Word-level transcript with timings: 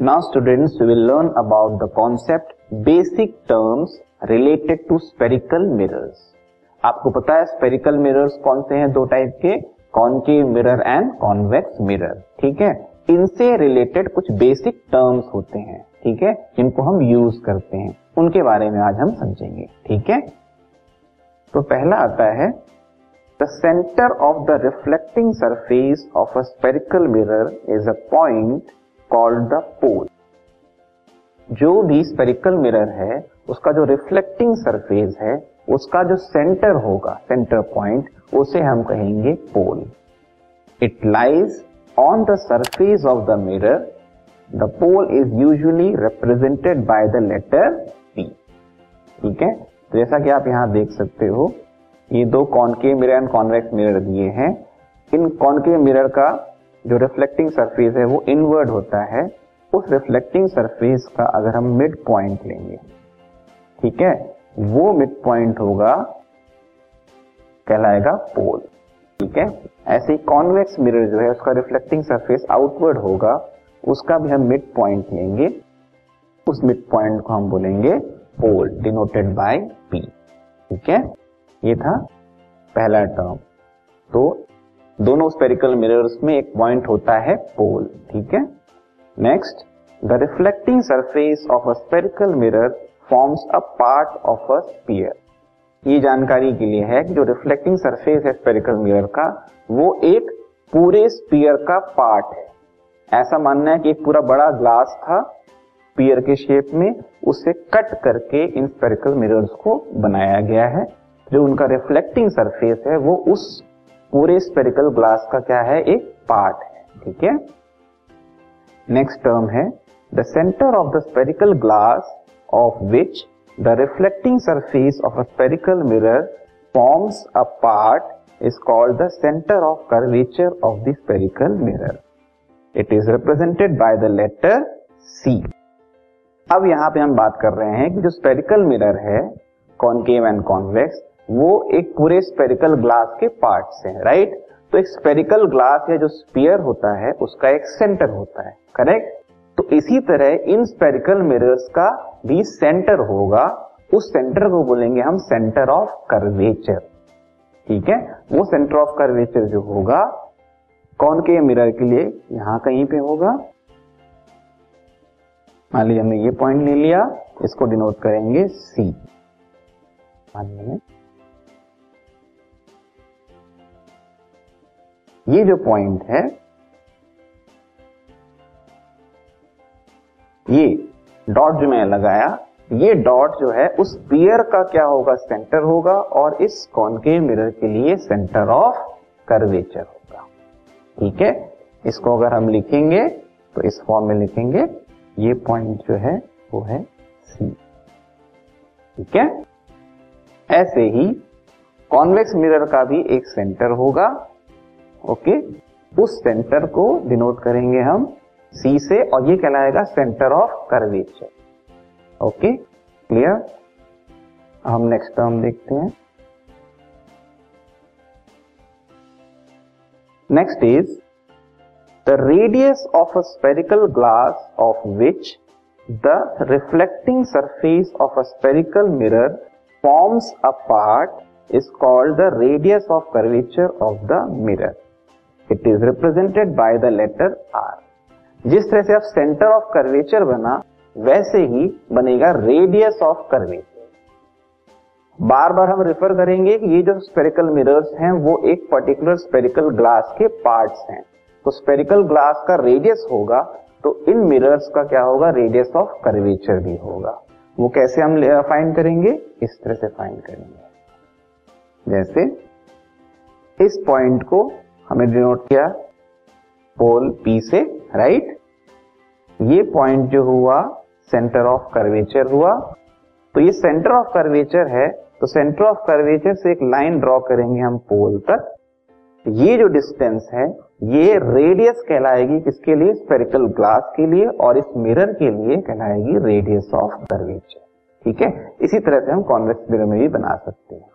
Now 0.00 0.20
students 0.20 0.72
we 0.80 0.86
will 0.86 1.06
learn 1.06 1.28
about 1.36 1.74
the 1.78 1.86
concept 1.88 2.48
basic 2.84 3.34
terms 3.46 3.92
related 4.22 4.80
to 4.88 4.96
spherical 5.04 5.68
mirrors. 5.78 6.16
आपको 6.84 7.10
पता 7.10 7.34
है 7.34 7.44
spherical 7.44 7.98
mirrors 7.98 8.36
कौन 8.44 8.62
से 8.62 8.74
हैं 8.74 8.90
दो 8.92 9.04
टाइप 9.04 9.38
के? 9.42 9.60
Concave 9.92 10.48
mirror 10.48 10.82
and 10.86 11.14
convex 11.18 11.80
mirror 11.80 12.22
ठीक 12.40 12.60
है? 12.60 12.72
इनसे 13.10 13.56
रिलेटेड 13.56 14.12
कुछ 14.12 14.30
बेसिक 14.30 14.82
टर्म्स 14.92 15.24
होते 15.34 15.58
हैं। 15.58 15.86
ठीक 16.04 16.22
है? 16.22 16.34
जिनको 16.56 16.82
हम 16.82 17.02
यूज़ 17.02 17.40
करते 17.40 17.76
हैं। 17.76 17.96
उनके 18.18 18.42
बारे 18.42 18.70
में 18.70 18.80
आज 18.80 18.94
हम 18.94 19.14
समझेंगे। 19.14 19.68
ठीक 19.86 20.10
है? 20.10 20.20
तो 21.54 21.62
पहला 21.62 21.96
आता 21.96 22.32
है 22.42 22.50
the 23.42 23.44
centre 23.44 24.10
of 24.10 24.46
the 24.46 24.60
reflecting 24.64 25.34
surface 25.34 26.10
of 26.16 26.38
a 26.38 26.42
spherical 26.42 27.08
mirror 27.08 27.60
is 27.74 27.90
a 27.90 27.92
point 27.92 28.62
called 29.14 29.48
the 29.48 29.62
pole 29.80 30.06
जो 31.48 31.70
भी 31.82 32.02
स्पेरिकल 32.04 32.54
मिरर 32.58 32.88
है, 32.90 33.24
उसका 33.48 33.72
जो 33.72 33.84
रिफ्लेक्टिंग 33.84 34.54
सरफेस 34.56 35.16
है, 35.20 35.34
उसका 35.68 36.02
जो 36.02 36.16
सेंटर 36.18 36.76
होगा 36.84 37.12
सेंटर 37.28 37.60
पॉइंट 37.74 38.08
उसे 38.34 38.60
हम 38.60 38.82
कहेंगे 38.82 39.32
pole 39.52 39.84
it 40.80 41.04
lies 41.06 41.62
on 41.96 42.24
the 42.24 42.36
surface 42.38 43.04
of 43.08 43.24
the 43.26 43.38
mirror 43.40 43.78
the 44.50 44.70
pole 44.80 45.08
is 45.18 45.34
usually 45.34 45.88
represented 45.96 46.84
by 46.86 47.06
the 47.08 47.22
letter 47.22 47.70
P 48.16 48.24
ठीक 49.18 49.42
है? 49.42 49.54
तो 49.54 49.98
जैसा 49.98 50.18
कि 50.24 50.30
आप 50.30 50.48
यहाँ 50.48 50.70
देख 50.72 50.90
सकते 50.90 51.26
हो, 51.26 51.52
ये 52.10 52.24
दो 52.26 52.44
concave 52.54 52.98
mirror 52.98 53.14
and 53.14 53.28
convex 53.30 53.72
mirror 53.74 54.00
दिए 54.00 54.28
हैं। 54.30 54.50
इन 55.12 55.28
कॉनकेव 55.40 55.78
मिरर 55.82 56.08
का 56.08 56.28
जो 56.86 56.96
रिफ्लेक्टिंग 56.96 57.50
सरफेस 57.50 57.94
है, 57.96 58.04
वो 58.04 58.22
इनवर्ड 58.28 58.70
होता 58.70 59.04
है। 59.04 59.24
उस 59.74 59.84
रिफ्लेक्टिंग 59.90 60.48
सरफेस 60.48 61.08
का 61.16 61.24
अगर 61.24 61.56
हम 61.56 61.64
मिड 61.64 61.96
पॉइंट 62.04 62.40
लेंगे, 62.46 62.76
ठीक 63.82 64.00
है? 64.00 64.36
वो 64.58 64.92
मिड 64.92 65.22
पॉइंट 65.22 65.60
होगा, 65.60 65.94
कहलाएगा 67.66 68.12
पोल 68.12 68.60
ठीक 69.20 69.36
है? 69.38 69.46
ऐसे 69.86 70.12
ही 70.12 70.18
कॉन्वेक्स 70.18 70.78
मिरर 70.78 71.06
जो 71.06 71.20
है, 71.20 71.30
उसका 71.30 71.52
रिफ्लेक्टिंग 71.52 72.02
सरफेस 72.02 72.46
आउटवर्ड 72.50 72.98
होगा, 72.98 73.48
उसका 73.88 74.18
भी 74.18 74.30
हम 74.30 74.40
मिड 74.40 74.62
पॉइंट 74.74 75.06
लेंगे। 75.12 75.60
उस 76.48 76.60
मिड 76.64 76.82
पॉइंट 76.90 77.20
को 77.20 77.32
हम 77.32 77.50
बोलेंगे 77.50 77.98
पोल 78.40 78.68
डिनोटेड 78.82 79.34
बाय 79.34 79.58
पी 79.90 80.00
ठीक 80.70 80.88
है? 80.88 81.12
ये 81.64 81.74
था 81.74 82.06
पहला 82.74 83.04
टर्म 83.04 83.36
तो 84.12 84.43
दोनों 85.00 85.28
स्पेरिकल 85.28 85.74
मिरर्स 85.74 86.16
में 86.24 86.38
एक 86.38 86.52
पॉइंट 86.58 86.88
होता 86.88 87.18
है 87.18 87.36
पोल 87.36 87.84
ठीक 88.12 88.34
है? 88.34 88.40
Next 89.18 89.64
the 90.04 90.12
reflecting 90.12 90.82
surface 90.82 91.46
of 91.50 91.68
a 91.68 91.72
spherical 91.72 92.34
mirror 92.34 92.68
forms 93.10 93.46
a 93.54 93.58
part 93.58 94.08
of 94.08 94.52
a 94.52 94.60
sphere 94.60 95.12
ये 95.90 96.00
जानकारी 96.00 96.52
के 96.52 96.66
लिए 96.66 96.84
है 96.84 97.02
कि 97.04 97.14
जो 97.14 97.22
रिफ्लेक्टिंग 97.22 97.76
सरफेस 97.78 98.22
है 98.26 98.32
स्पेरिकल 98.32 98.74
मिरर 98.74 99.06
का, 99.06 99.48
वो 99.70 100.00
एक 100.04 100.30
पूरे 100.72 101.08
स्पीयर 101.08 101.56
का 101.56 101.78
पार्ट 101.78 102.24
है। 102.36 102.46
ऐसा 103.20 103.38
मानना 103.38 103.70
है 103.70 103.78
कि 103.78 103.90
एक 103.90 104.04
पूरा 104.04 104.20
बड़ा 104.20 104.50
ग्लास 104.50 104.96
था 105.00 105.22
स्पीयर 105.22 106.20
के 106.20 106.36
शेप 106.36 106.68
में, 106.74 106.94
उसे 107.26 107.52
कट 107.52 107.94
करके 107.94 108.44
इन 108.44 108.66
स्पेरिकल 108.66 109.14
मिरर्स 109.14 109.50
को 109.50 109.86
बनाया 109.94 110.40
गया 110.40 110.66
है। 110.68 110.86
जो 111.32 111.44
उनका 111.44 111.66
रिफ्लेक्टिंग 111.66 112.30
सरफेस 112.30 112.84
है, 112.86 112.96
वो 112.96 113.16
उस 113.16 113.64
पूरे 114.14 114.38
स्पेरिकल 114.40 114.88
ग्लास 114.94 115.26
का 115.32 115.38
क्या 115.40 115.60
है? 115.62 115.80
एक 115.82 116.02
पार्ट 116.28 116.56
है, 116.64 116.82
ठीक 117.04 117.22
है? 117.24 117.32
नेक्स्ट 118.88 119.18
टर्म 119.20 119.48
है 119.50 119.64
the 120.12 120.22
centre 120.24 120.74
of 120.76 120.92
the 120.96 121.00
spherical 121.00 121.52
glass 121.58 122.12
of 122.48 122.82
which 122.84 123.24
the 123.58 123.74
reflecting 123.80 124.38
surface 124.40 125.00
of 125.04 125.18
a 125.18 125.22
spherical 125.22 125.82
mirror 125.82 126.22
forms 126.74 127.24
a 127.36 127.42
part 127.62 128.04
is 128.42 128.58
called 128.66 128.96
the 129.02 129.08
centre 129.08 129.64
of 129.64 129.80
curvature 129.90 130.58
of 130.64 130.78
the 130.80 130.94
spherical 130.94 131.58
mirror 131.62 131.98
it 132.74 132.92
is 132.92 133.10
represented 133.10 133.78
by 133.78 133.96
the 133.96 134.10
letter 134.12 134.64
C 135.14 135.36
अब 136.48 136.66
यहाँ 136.66 136.90
पे 136.90 137.00
हम 137.00 137.16
बात 137.16 137.38
कर 137.42 137.52
रहे 137.54 137.76
हैं 137.78 137.94
कि 137.94 138.02
जो 138.02 138.10
स्पेरिकल 138.10 138.66
मिरर 138.66 138.98
है 139.00 139.20
कॉनकेव 139.80 140.26
एंड 140.26 140.42
कॉन्वेक्स 140.44 141.02
वो 141.28 141.50
एक 141.74 141.92
पूरे 141.96 142.20
स्पेरिकल 142.22 142.74
ग्लास 142.76 143.16
के 143.20 143.28
पार्ट्स 143.42 143.82
हैं 143.86 144.00
राइट 144.04 144.34
तो 144.72 144.78
एक 144.78 144.86
स्पेरिकल 144.88 145.44
ग्लास 145.46 145.86
या 145.90 145.96
जो 145.96 146.08
स्पीयर 146.10 146.60
होता 146.60 146.96
है, 146.98 147.12
उसका 147.12 147.48
एक 147.48 147.66
सेंटर 147.68 148.10
होता 148.10 148.48
है 148.48 148.56
करेक्ट 148.76 149.12
तो 149.58 149.68
इसी 149.72 150.00
तरह 150.02 150.52
इन 150.52 150.64
स्पेरिकल 150.66 151.22
मिरर्स 151.24 151.68
का 151.74 151.90
भी 152.26 152.42
सेंटर 152.44 153.00
होगा। 153.08 153.44
उस 153.94 154.08
सेंटर 154.12 154.48
को 154.50 154.62
बोलेंगे 154.64 155.00
हम 155.00 155.16
सेंटर 155.18 155.70
ऑफ़ 155.70 155.90
कर्वेचर 156.10 156.78
ठीक 157.66 157.88
है? 157.88 157.96
वो 158.32 158.44
सेंटर 158.44 158.76
ऑफ़ 158.76 158.90
कर्वेचर 158.98 159.44
जो 159.48 159.60
होगा, 159.62 160.00
कौन 161.00 161.20
के 161.20 161.38
मिरर 161.40 161.70
के 161.70 161.84
लिए? 161.84 162.02
यहाँ 162.32 162.58
कहीं 162.64 162.84
पे 162.84 162.96
होगा। 162.98 163.32
मान 165.72 165.86
लीजिए 165.86 166.00
हमने 166.00 166.18
ये 166.24 166.30
पॉइंट 166.32 166.62
ले 166.62 166.74
लिया, 166.74 167.00
इसको 167.44 167.64
डिनोट 167.66 167.98
करेंगे 167.98 168.46
सी 168.48 168.88
मान 170.34 170.46
लीजिए। 170.46 170.78
ये 175.26 175.44
जो 175.44 175.56
पॉइंट 175.56 176.02
है, 176.04 176.22
ये 180.50 180.66
डॉट 181.30 181.54
जो 181.54 181.68
मैंने 181.68 181.90
लगाया, 181.90 182.26
ये 182.72 182.94
डॉट 182.94 183.30
जो 183.30 183.50
है, 183.50 183.68
उस 183.68 183.96
पियर 184.10 184.42
का 184.42 184.62
क्या 184.62 184.84
होगा? 184.84 185.14
सेंटर 185.14 185.62
होगा 185.62 185.92
और 185.92 186.34
इस 186.42 186.66
कॉनकेव 186.74 187.22
मिरर 187.22 187.50
के 187.50 187.68
लिए 187.68 187.96
सेंटर 187.96 188.48
ऑफ़ 188.48 188.76
कर्वेचर 189.28 189.80
होगा। 189.80 190.26
ठीक 190.98 191.20
है? 191.20 191.32
इसको 191.86 192.16
अगर 192.16 192.34
हम 192.34 192.48
लिखेंगे 192.48 193.08
तो 193.54 193.62
इस 193.62 193.82
फॉर्म 193.86 194.06
में 194.06 194.14
लिखेंगे, 194.16 194.66
ये 195.18 195.34
पॉइंट 195.46 195.80
जो 195.80 195.96
है, 195.98 196.16
वो 196.54 196.60
है 196.60 196.82
सी 197.24 197.50
ठीक 198.98 199.16
है? 199.16 199.26
ऐसे 200.50 200.82
ही 200.82 201.08
कॉन्वेक्स 201.90 202.34
मिरर 202.34 202.64
का 202.66 202.84
भी 202.84 203.00
एक 203.16 203.26
सेंटर 203.26 203.70
होगा। 203.70 204.06
ओके? 205.04 205.38
उस 205.92 206.18
सेंटर 206.18 206.66
को 206.66 206.84
डिनोट 207.08 207.42
करेंगे 207.42 207.80
हम 207.80 208.04
सी 208.52 208.78
से, 208.78 209.02
और 209.04 209.28
ये 209.30 209.36
कहलाएगा 209.36 209.82
centre 209.84 210.32
of 210.32 210.52
curvature 210.70 211.28
okay? 212.20 212.52
Clear 212.52 213.44
हम 214.64 214.86
नेक्स्ट 214.88 215.12
टर्म 215.16 215.40
देखते 215.42 215.74
हैं. 215.74 215.92
Next 220.30 220.64
is 220.64 220.92
the 222.06 222.16
radius 222.20 222.86
of 222.94 223.18
a 223.18 223.20
spherical 223.22 223.86
glass 223.94 224.48
of 224.60 224.86
which 224.98 225.36
the 225.88 226.46
reflecting 226.50 227.24
surface 227.26 227.92
of 228.00 228.18
a 228.18 228.22
spherical 228.22 228.88
mirror 228.92 229.34
forms 229.84 230.32
a 230.44 230.50
part 230.70 231.54
is 231.54 231.70
called 231.80 232.16
the 232.16 232.30
radius 232.34 232.86
of 232.90 233.12
curvature 233.14 233.78
of 233.82 234.06
the 234.06 234.26
mirror 234.40 234.74
it 235.48 235.66
is 235.66 235.84
represented 235.84 236.54
by 236.56 236.78
the 236.78 236.92
letter 236.92 237.36
R 237.56 237.76
जिस 238.44 238.64
तरह 238.64 238.82
से 238.82 238.94
आप 238.94 239.02
centre 239.04 239.46
of 239.46 239.64
curvature 239.64 240.24
बना, 240.24 240.60
वैसे 240.96 241.38
ही 241.38 241.66
बनेगा 241.92 242.30
radius 242.30 242.98
of 243.02 243.18
curvature 243.30 243.72
बार 245.18 245.52
बार 245.52 245.70
हम 245.70 245.82
रेफर 245.82 246.14
करेंगे 246.14 246.56
कि 246.58 246.66
ये 246.66 246.82
जो 246.82 246.98
स्पेरिकल 247.00 247.50
मिरर्स 247.50 247.92
हैं, 248.00 248.10
वो 248.12 248.38
एक 248.44 248.68
पर्टिकुलर 248.72 249.16
स्पेरिकल 249.16 249.68
ग्लास 249.70 250.14
के 250.18 250.28
पार्ट्स 250.40 250.84
हैं. 250.90 251.02
तो 251.44 251.50
स्पेरिकल 251.50 252.02
ग्लास 252.02 252.44
का 252.48 252.54
रेडियस 252.56 253.06
होगा 253.10 253.40
तो 253.84 253.92
इन 254.08 254.18
मिरर्स 254.26 254.68
का 254.74 254.82
क्या 254.84 255.02
होगा? 255.02 255.30
रेडियस 255.30 255.72
ऑफ़ 255.76 255.90
कर्वेचर 256.04 256.58
भी 256.58 256.76
होगा. 256.76 257.10
वो 257.58 257.68
कैसे 257.68 258.02
हम 258.02 258.42
फाइंड 258.42 258.74
करेंगे? 258.76 259.10
इस 259.42 259.58
तरह 259.64 259.74
से 259.74 259.88
फाइंड 259.88 260.20
करेंगे. 260.22 260.62
जैसे 261.86 262.24
इस 263.58 263.82
पॉइंट 263.86 264.22
को 264.22 264.50
हमें 264.88 265.06
डिनोट 265.10 265.46
किया 265.48 265.66
पोल 266.78 267.10
पी 267.24 267.40
से 267.40 267.60
राइट 267.96 268.36
ये 269.40 269.62
पॉइंट 269.72 270.10
जो 270.10 270.22
हुआ 270.22 270.60
सेंटर 271.10 271.46
ऑफ़ 271.46 271.62
कर्वेचर 271.74 272.30
हुआ। 272.32 272.52
तो 273.34 273.40
ये 273.40 273.52
सेंटर 273.52 273.92
ऑफ़ 273.92 274.06
कर्वेचर 274.08 274.68
है 274.70 274.88
तो 275.20 275.26
सेंटर 275.26 275.64
ऑफ़ 275.64 275.78
कर्वेचर 275.86 276.34
से 276.34 276.50
एक 276.52 276.58
लाइन 276.64 276.98
ड्रॉ 277.00 277.18
करेंगे 277.20 277.60
हम 277.60 277.78
पोल 277.90 278.18
तक 278.30 278.50
ये 279.26 279.56
जो 279.58 279.66
डिस्टेंस 279.66 280.28
है, 280.34 280.46
ये 280.84 281.14
रेडियस 281.16 281.82
कहलाएगी 281.88 282.40
किसके 282.40 282.74
लिए? 282.74 282.94
स्पेरिकल 282.94 283.46
ग्लास 283.56 283.92
के 283.96 284.06
लिए 284.06 284.26
और 284.38 284.58
इस 284.58 284.64
मिरर 284.76 285.12
के 285.12 285.30
लिए 285.30 285.56
कहलाएगी 285.58 286.18
रेडियस 286.24 286.70
ऑफ़ 286.74 287.04
कर्वेचर 287.04 287.60
ठीक 288.06 288.20
है? 288.22 288.28
इसी 288.62 288.78
तरह 288.80 289.00
से 289.00 289.12
हम 289.12 289.22
कॉन्वेक्स 289.22 289.70
मिरर 289.70 289.84
में 289.84 289.98
भी 290.00 290.08
बना 290.08 290.34
सकते 290.36 290.74
हैं। 290.74 290.88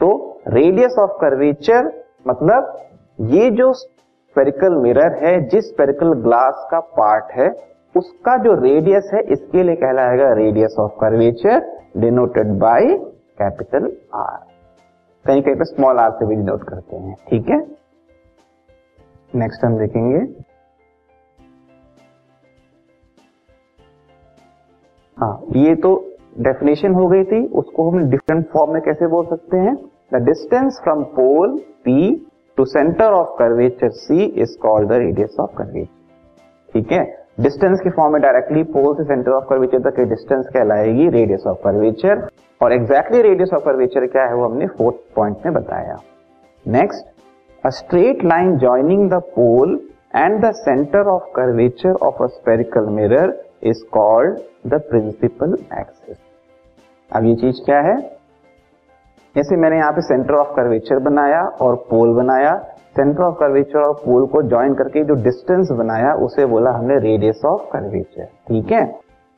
तो 0.00 0.40
रेडियस 0.48 0.96
ऑफ़ 0.98 1.10
कर्वेचर 1.20 1.92
मतलब 2.28 2.78
ये 3.18 3.50
जो 3.50 3.72
स्पेरिकल 3.72 4.74
मिरर 4.74 5.12
है, 5.24 5.32
जिस 5.48 5.68
स्पेरिकल 5.68 6.12
ग्लास 6.22 6.66
का 6.70 6.80
पार्ट 6.80 7.32
है, 7.32 7.48
उसका 7.94 8.36
जो 8.36 8.54
रेडियस 8.54 9.10
है, 9.14 9.20
इसके 9.32 9.62
लिए 9.62 9.76
कहलाएगा 9.76 10.32
radius 10.32 10.76
of 10.80 10.92
curvature 10.92 11.60
denoted 11.96 12.48
by 12.58 12.86
capital 13.38 13.86
R 14.14 14.36
कहीं 15.24 15.42
कहीं 15.42 15.54
पे 15.54 15.64
स्मॉल 15.64 15.98
आर 15.98 16.10
से 16.10 16.26
भी 16.26 16.36
डिनोट 16.36 16.64
करते 16.64 16.96
हैं, 16.96 17.14
ठीक 17.30 17.48
है? 17.48 17.60
नेक्स्ट 19.34 19.64
हम 19.64 19.78
देखेंगे। 19.78 20.18
हाँ 25.18 25.42
ये 25.56 25.74
तो 25.74 25.96
डेफिनेशन 26.40 26.94
हो 26.94 27.06
गई 27.08 27.24
थी, 27.24 27.46
उसको 27.46 27.90
हम 27.90 28.10
डिफरेंट 28.10 28.46
फॉर्म 28.52 28.72
में 28.72 28.82
कैसे 28.82 29.06
बोल 29.06 29.26
सकते 29.26 29.56
हैं? 29.56 29.74
The 30.14 30.24
distance 30.26 30.80
from 30.84 31.02
pole 31.16 31.58
P 31.84 32.30
to 32.58 32.64
centre 32.66 33.12
of 33.12 33.28
curvature 33.38 33.88
C 33.90 34.24
is 34.42 34.56
called 34.62 34.88
the 34.88 34.98
radius 34.98 35.36
of 35.40 35.56
curvature 35.56 36.72
ठीक 36.74 36.92
है? 36.92 37.04
डिस्टेंस 37.40 37.80
के 37.80 37.90
फॉर्म 37.90 38.12
में 38.12 38.20
डायरेक्टली 38.22 38.62
पोल 38.72 38.94
से 38.94 39.04
सेंटर 39.04 39.30
ऑफ़ 39.32 39.44
कर्वेचर 39.48 39.80
तक 39.88 39.96
की 39.96 40.04
डिस्टेंस 40.10 40.46
कहलाएगी 40.54 41.08
रेडियस 41.10 41.46
ऑफ़ 41.46 41.58
कर्वेचर 41.64 42.26
और 42.60 42.72
एग्जैक्टली 42.72 43.22
रेडियस 43.22 43.52
ऑफ़ 43.54 43.64
कर्वेचर 43.64 44.06
क्या 44.06 44.24
है 44.24 44.34
वो 44.34 44.44
हमने 44.44 44.66
फोर्थ 44.78 44.96
पॉइंट 45.16 45.46
में 45.46 45.54
बताया। 45.54 45.96
Next 46.66 47.06
a 47.64 47.70
straight 47.70 48.24
line 48.24 48.56
joining 48.58 49.10
the 49.10 49.20
pole 49.34 49.78
and 50.16 50.40
the 50.44 50.52
centre 50.54 51.08
of 51.08 51.30
curvature 51.36 51.96
of 52.02 52.22
a 52.22 52.26
spherical 52.36 52.88
mirror 52.92 53.36
is 53.62 53.84
called 53.92 54.38
the 54.66 54.80
principal 54.90 55.56
axis 55.80 56.16
अब 57.10 57.24
ये 57.24 57.34
चीज़ 57.36 57.64
क्या 57.64 57.80
है? 57.82 57.96
जैसे 59.34 59.56
मैंने 59.56 59.76
यहाँ 59.76 59.92
पे 59.92 60.00
सेंटर 60.00 60.34
ऑफ़ 60.34 60.54
कर्वेचर 60.56 60.98
बनाया 61.00 61.40
और 61.62 61.74
पोल 61.90 62.14
बनाया। 62.14 62.54
सेंटर 62.96 63.22
ऑफ़ 63.22 63.34
कर्वेचर 63.34 63.78
और 63.78 63.94
पोल 63.94 64.26
को 64.26 64.42
ज्वाइन 64.42 64.74
करके 64.74 65.02
जो 65.04 65.14
डिस्टेंस 65.22 65.70
बनाया, 65.72 66.12
उसे 66.16 66.46
बोला 66.46 66.70
हमने 66.70 66.98
रेडियस 67.00 67.42
ऑफ़ 67.46 67.62
कर्वेचर 67.72 68.24
ठीक 68.48 68.72
है? 68.72 68.84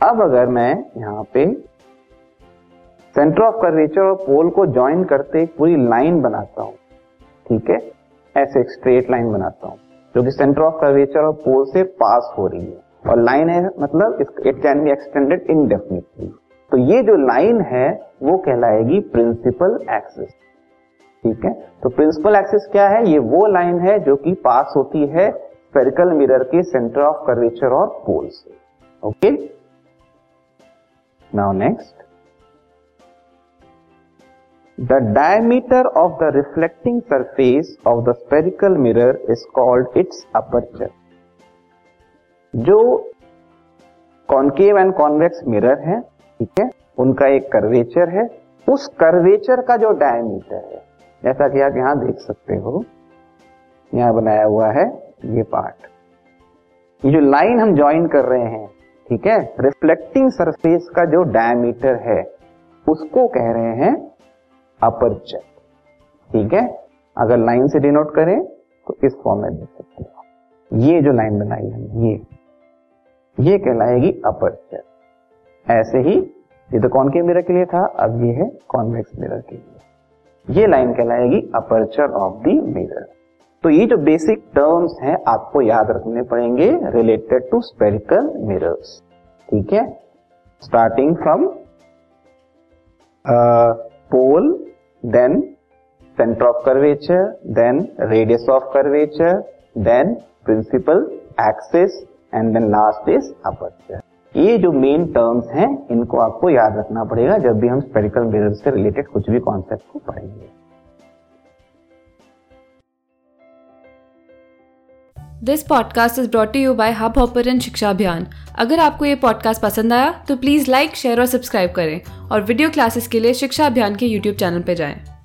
अब 0.01 0.23
अगर 0.23 0.47
मैं 0.49 0.71
यहाँ 0.99 1.23
पे 1.35 1.47
सेंटर 3.17 3.43
ऑफ़ 3.43 3.55
कर्वेचर 3.55 4.01
और 4.01 4.15
पोल 4.17 4.51
को 4.51 4.67
ज्वाइन 4.69 5.05
करते 5.05 5.45
पूरी 5.59 5.77
लाइन 5.89 6.21
बनाता 6.23 6.63
हूँ। 6.63 6.75
ठीक 7.47 7.71
है? 7.71 7.79
ऐसे 8.35 8.61
एक 8.61 8.71
स्ट्रेट 8.71 9.11
लाइन 9.11 9.33
बनाता 9.33 9.69
हूँ, 9.69 9.79
जो 10.15 10.23
कि 10.23 10.31
सेंटर 10.31 10.63
ऑफ़ 10.63 10.75
कर्वेचर 10.75 11.21
और 11.21 11.33
पोल 11.45 11.65
से 11.65 11.83
पास 12.01 12.35
हो 12.39 12.47
रही 12.47 12.67
है। 12.67 12.85
और 13.09 13.21
लाइन 13.21 13.49
है 13.49 13.65
मतलब 13.81 14.19
it 14.21 14.63
can 14.63 14.85
be 14.85 14.91
extended 14.91 15.47
indefinitely 15.51 16.35
तो 16.77 16.81
ये 16.83 17.03
जो 17.03 17.15
लाइन 17.17 17.61
है, 17.61 17.89
वो 18.23 18.37
कहलाएगी 18.37 18.99
प्रिंसिपल 19.13 19.77
एक्सिस 19.91 20.31
ठीक 21.25 21.45
है? 21.45 21.53
तो 21.83 21.89
प्रिंसिपल 21.89 22.37
एक्सिस 22.37 22.67
क्या 22.73 22.89
है? 22.89 22.99
ये 23.11 23.19
वो 23.19 23.47
लाइन 23.47 23.79
है 23.81 23.99
जो 23.99 24.17
कि 24.17 24.33
पास 24.45 24.73
होती 24.77 25.07
है 25.07 25.31
स्पेरिकल 25.31 26.11
मिरर 26.13 26.43
के 26.45 26.63
सेंटर 26.63 27.01
ऑफ़ 27.01 27.23
कर्वेचर 27.27 27.75
और 27.75 27.87
पोल 28.07 28.29
से. 28.29 28.51
Okay 29.03 29.31
now 31.31 31.53
next 31.53 32.05
the 34.79 34.99
diameter 35.15 35.87
of 35.99 36.13
the 36.21 36.31
reflecting 36.37 37.01
surface 37.03 37.77
of 37.87 38.05
the 38.05 38.15
spherical 38.15 38.77
mirror 38.79 39.21
is 39.31 39.47
called 39.55 39.97
its 39.97 40.27
aperture 40.37 40.91
जो 42.55 42.79
कॉन्केव 44.29 44.79
एंड 44.79 44.95
कॉन्वेक्स 44.95 45.41
मिरर 45.47 45.79
है 45.79 46.01
ठीक 46.41 46.61
है? 46.61 46.69
उनका 46.99 47.27
एक 47.29 47.51
कर्वेचर 47.53 48.09
है। 48.11 48.29
उस 48.67 48.87
कर्वेचर 49.01 49.61
का 49.63 49.77
जो 49.77 49.91
डायमीटर 49.99 50.65
है, 50.65 50.83
जैसा 51.23 51.49
कि 51.49 51.61
आप 51.61 51.77
यहाँ 51.77 51.99
देख 51.99 52.17
सकते 52.21 52.57
हो, 52.57 52.85
यहाँ 53.93 54.15
बनाया 54.15 54.45
हुआ 54.45 54.71
है 54.73 54.85
ये 55.27 55.43
पार्ट 55.53 55.87
ये 57.03 57.13
जो 57.13 57.21
लाइन 57.21 57.61
हम 57.61 57.75
ज्वाइन 57.77 58.07
कर 58.09 58.25
रहे 58.25 58.45
हैं, 58.45 58.67
ठीक 59.07 59.27
है? 59.27 59.39
रिफ्लेक्टिंग 59.61 60.31
सरफेस 60.31 60.89
का 60.97 61.05
जो 61.07 61.23
डायमीटर 61.33 61.95
है, 62.03 62.23
उसको 62.87 63.27
कह 63.29 63.51
रहे 63.53 63.75
हैं 63.77 63.95
अपर्चर 64.81 65.41
ठीक 66.31 66.53
है? 66.53 66.67
अगर 67.17 67.39
लाइन 67.39 67.67
से 67.69 67.79
डिनोट 67.81 68.15
करें 68.15 68.39
तो 68.87 68.97
इस 69.05 69.17
फॉर्म 69.25 69.43
में 69.43 69.51
देख 69.53 69.69
सकते 69.69 70.03
हो। 70.03 70.79
ये 70.81 71.01
जो 71.03 71.13
लाइन 71.13 71.39
बनाई 71.39 71.71
है 71.71 71.83
ये 72.05 72.15
ये 73.39 73.59
कहलाएगी 73.59 74.11
अपर्चर 74.27 74.83
ऐसे 75.67 75.99
ही, 76.01 76.19
ये 76.71 76.81
तो 76.81 76.89
कॉन 76.89 77.09
के 77.09 77.23
मिरर 77.23 77.43
के 77.43 77.53
लिए 77.53 77.65
था? 77.67 77.85
अब 78.01 78.23
ये 78.25 78.33
है 78.35 78.49
कॉन्वेक्स 78.69 79.19
मिरर 79.21 79.41
के 79.41 79.57
लिए। 79.57 80.61
ये 80.61 80.67
लाइन 80.67 80.93
कहलाएगी 80.95 81.41
अपर्चर 81.55 82.13
ऑफ़ 82.17 82.43
द 82.43 82.53
मिरर 82.77 83.07
तो 83.65 83.71
ये 83.71 83.87
जो 83.87 83.97
बेसिक 84.05 84.43
टर्म्स 84.55 84.97
हैं, 85.03 85.17
आपको 85.29 85.61
याद 85.63 85.91
रखने 85.91 86.23
पड़ेंगे 86.25 86.69
रिलेटेड 86.93 87.51
टू 87.51 87.61
स्पेरिकल 87.63 88.31
मिरर्स 88.49 89.01
ठीक 89.49 89.73
है? 89.73 89.85
Starting 90.63 91.17
from 91.17 91.47
pole 94.11 94.53
then 95.05 95.41
centre 96.19 96.47
of 96.47 96.65
curvature 96.67 97.25
then 97.55 97.87
radius 98.03 98.47
of 98.51 98.73
curvature 98.75 99.41
then 99.85 100.15
principal 100.45 101.05
axis 101.43 102.03
and 102.35 102.53
then 102.55 102.69
last 102.71 103.09
is 103.11 103.33
aperture 103.47 104.01
ये 104.37 104.59
जो 104.59 104.73
मेन 104.73 105.07
टर्म्स 105.07 105.47
हैं, 105.47 105.89
इनको 105.91 106.19
आपको 106.19 106.51
याद 106.51 106.77
रखना 106.79 107.05
पड़ेगा 107.05 107.39
जब 107.39 107.61
भी 107.61 107.69
हम 107.69 107.81
स्पेरिकल 107.81 108.21
मिरर 108.21 108.53
से 108.53 108.71
रिलेटेड 108.71 109.09
कुछ 109.09 109.31
भी 109.31 109.41
कॉन्सेप्ट 109.41 109.83
को 109.93 109.99
पढ़ेंगे 109.99 110.55
this 115.45 115.63
podcast 115.63 116.19
is 116.19 116.31
brought 116.31 116.57
you 116.57 116.75
by 116.75 116.93
Hub 116.93 117.19
Hopper 117.19 117.59
शिक्षा 117.59 117.91
अभियान 117.91 118.27
अगर 118.59 118.79
आपको 118.79 119.05
ये 119.05 119.15
पॉडकास्ट 119.15 119.63
पसंद 119.63 119.93
आया 119.93 120.25
तो 120.29 120.37
प्लीज़ 120.37 120.71
लाइक 120.71 120.97
शेयर 120.97 121.21
और 121.21 121.27
सब्सक्राइब 121.27 121.71
करें 121.71 122.01
और 122.33 122.43
वीडियो 122.43 122.71
क्लासेस 122.71 123.09
के 123.09 123.21
लिए 123.21 123.35
शिक्षा 123.35 123.67
अभियान 123.67 123.97
के 123.97 124.07
यूट्यूब 124.07 124.37
चैनल 124.37 124.63
पर 124.63 124.75
जाएँ। 124.75 125.16